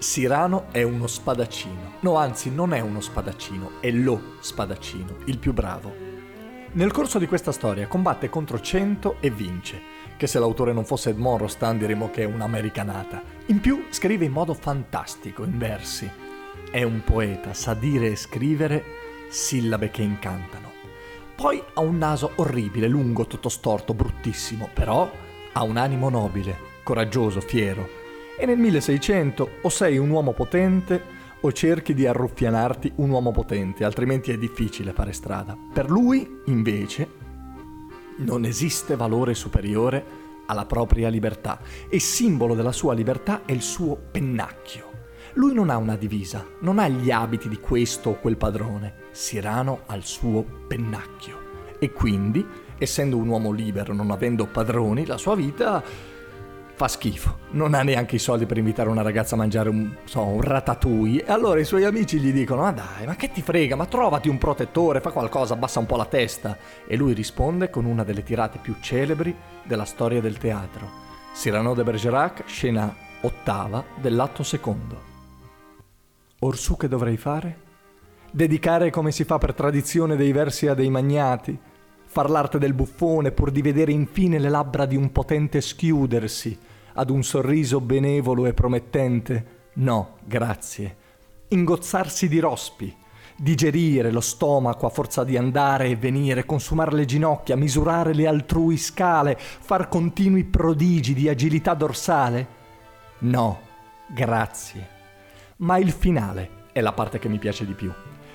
[0.00, 1.96] Sirano è uno spadaccino.
[2.00, 5.94] No, anzi, non è uno spadaccino, è lo spadaccino, il più bravo.
[6.72, 9.78] Nel corso di questa storia combatte contro 100 e vince,
[10.16, 13.22] che se l'autore non fosse Edmond Rostand diremmo che è un'americanata.
[13.48, 16.10] In più scrive in modo fantastico, in versi.
[16.70, 18.82] È un poeta, sa dire e scrivere
[19.28, 20.72] sillabe che incantano.
[21.36, 25.10] Poi ha un naso orribile, lungo, tutto storto, bruttissimo, però
[25.52, 27.99] ha un animo nobile, coraggioso, fiero
[28.40, 33.84] e nel 1600 o sei un uomo potente o cerchi di arruffianarti un uomo potente,
[33.84, 35.56] altrimenti è difficile fare strada.
[35.70, 37.08] Per lui, invece,
[38.16, 41.60] non esiste valore superiore alla propria libertà
[41.90, 44.88] e simbolo della sua libertà è il suo pennacchio.
[45.34, 49.82] Lui non ha una divisa, non ha gli abiti di questo o quel padrone, Sirano
[49.84, 52.44] ha il suo pennacchio e quindi,
[52.78, 55.82] essendo un uomo libero, non avendo padroni, la sua vita
[56.80, 57.40] fa schifo.
[57.50, 61.26] Non ha neanche i soldi per invitare una ragazza a mangiare un, so, un ratatouille.
[61.26, 63.76] E allora i suoi amici gli dicono: Ma dai, ma che ti frega?
[63.76, 66.56] Ma trovati un protettore, fa qualcosa, abbassa un po' la testa.
[66.86, 70.88] E lui risponde con una delle tirate più celebri della storia del teatro.
[71.34, 75.08] Cyrano de Bergerac, scena ottava dell'atto secondo.
[76.38, 77.58] Orsù che dovrei fare?
[78.30, 81.58] Dedicare come si fa per tradizione dei versi a dei magnati?
[82.06, 86.68] Far l'arte del buffone pur di vedere infine le labbra di un potente schiudersi?
[86.94, 89.58] Ad un sorriso benevolo e promettente.
[89.74, 90.96] No, grazie.
[91.48, 92.94] Ingozzarsi di rospi,
[93.36, 98.76] digerire lo stomaco a forza di andare e venire, consumare le ginocchia, misurare le altrui
[98.76, 102.58] scale, far continui prodigi di agilità dorsale?
[103.20, 103.60] No,
[104.08, 104.98] grazie.
[105.56, 107.92] Ma il finale è la parte che mi piace di più.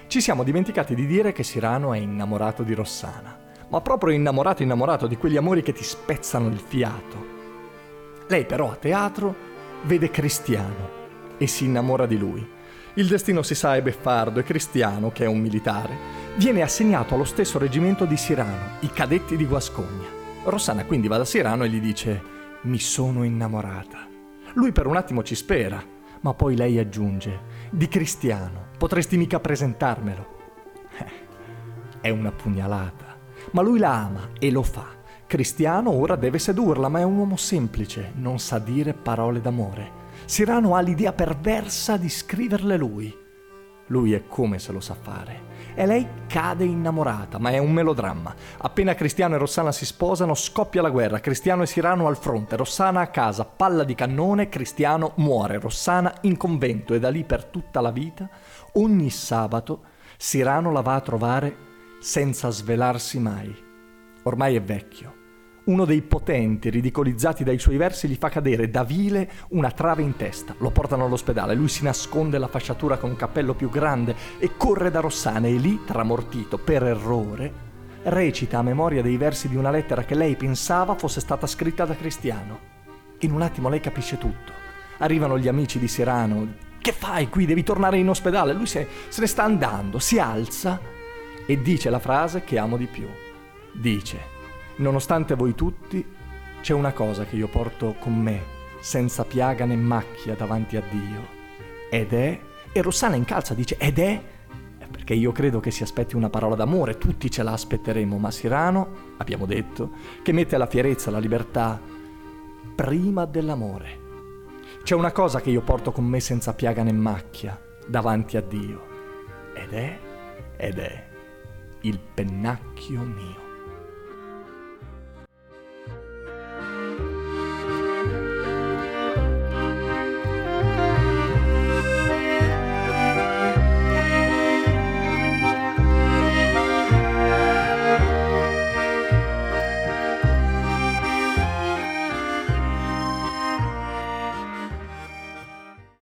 [0.08, 3.38] Ci siamo dimenticati di dire che Sirano è innamorato di Rossana,
[3.69, 7.34] ma proprio innamorato innamorato di quegli amori che ti spezzano il fiato
[8.28, 9.36] lei però a teatro
[9.84, 11.03] vede Cristiano
[11.38, 12.53] e si innamora di lui.
[12.96, 15.97] Il destino si sa è beffardo e Cristiano, che è un militare,
[16.38, 20.08] viene assegnato allo stesso reggimento di Sirano, i cadetti di Guascogna.
[20.46, 24.08] Rossana quindi va da Sirano e gli dice mi sono innamorata.
[24.53, 25.84] Lui per un attimo ci spera,
[26.22, 30.34] ma poi lei aggiunge di Cristiano, potresti mica presentarmelo.
[30.97, 31.12] Eh,
[32.02, 33.18] è una pugnalata,
[33.52, 34.88] ma lui la ama e lo fa.
[35.28, 40.03] Cristiano ora deve sedurla, ma è un uomo semplice, non sa dire parole d'amore.
[40.25, 43.24] Sirano ha l'idea perversa di scriverle lui.
[43.88, 45.53] Lui è come se lo sa fare.
[45.74, 48.35] E lei cade innamorata, ma è un melodramma.
[48.59, 51.19] Appena Cristiano e Rossana si sposano, scoppia la guerra.
[51.19, 56.38] Cristiano e Sirano al fronte, Rossana a casa, palla di cannone, Cristiano muore, Rossana in
[56.38, 58.30] convento e da lì per tutta la vita,
[58.74, 59.81] ogni sabato,
[60.18, 61.56] Sirano la va a trovare
[62.00, 63.65] senza svelarsi mai.
[64.28, 65.24] Ormai è vecchio
[65.66, 70.16] uno dei potenti, ridicolizzati dai suoi versi, gli fa cadere da vile una trave in
[70.16, 70.53] testa.
[70.59, 74.91] Lo portano all'ospedale, lui si nasconde la fasciatura con un cappello più grande e corre
[74.91, 77.52] da Rossana e lì, tramortito per errore,
[78.03, 81.96] recita a memoria dei versi di una lettera che lei pensava fosse stata scritta da
[81.96, 82.59] Cristiano.
[83.22, 84.52] In un attimo lei capisce tutto.
[85.00, 86.53] Arrivano gli amici di Serano.
[86.78, 87.47] Che fai qui?
[87.47, 88.53] Devi tornare in ospedale.
[88.53, 90.80] Lui se, se ne sta andando, si alza
[91.47, 93.08] e dice la frase che amo di più.
[93.78, 94.34] Dice
[94.78, 96.06] Nonostante voi tutti,
[96.62, 98.41] c'è una cosa che io porto con me,
[98.81, 101.34] senza piaga né macchia davanti a Dio.
[101.90, 102.40] Ed è...
[102.74, 104.22] E Rossana incalza, dice, ed è...
[104.91, 109.14] Perché io credo che si aspetti una parola d'amore, tutti ce la aspetteremo, ma Sirano,
[109.18, 109.91] abbiamo detto,
[110.22, 111.80] che mette la fierezza, la libertà
[112.75, 114.03] prima dell'amore.
[114.84, 118.88] C'è una cosa che io porto con me senza piaga né macchia davanti a Dio.
[119.53, 119.99] Ed è...
[120.58, 121.08] ed è
[121.82, 123.45] il pennacchio mio.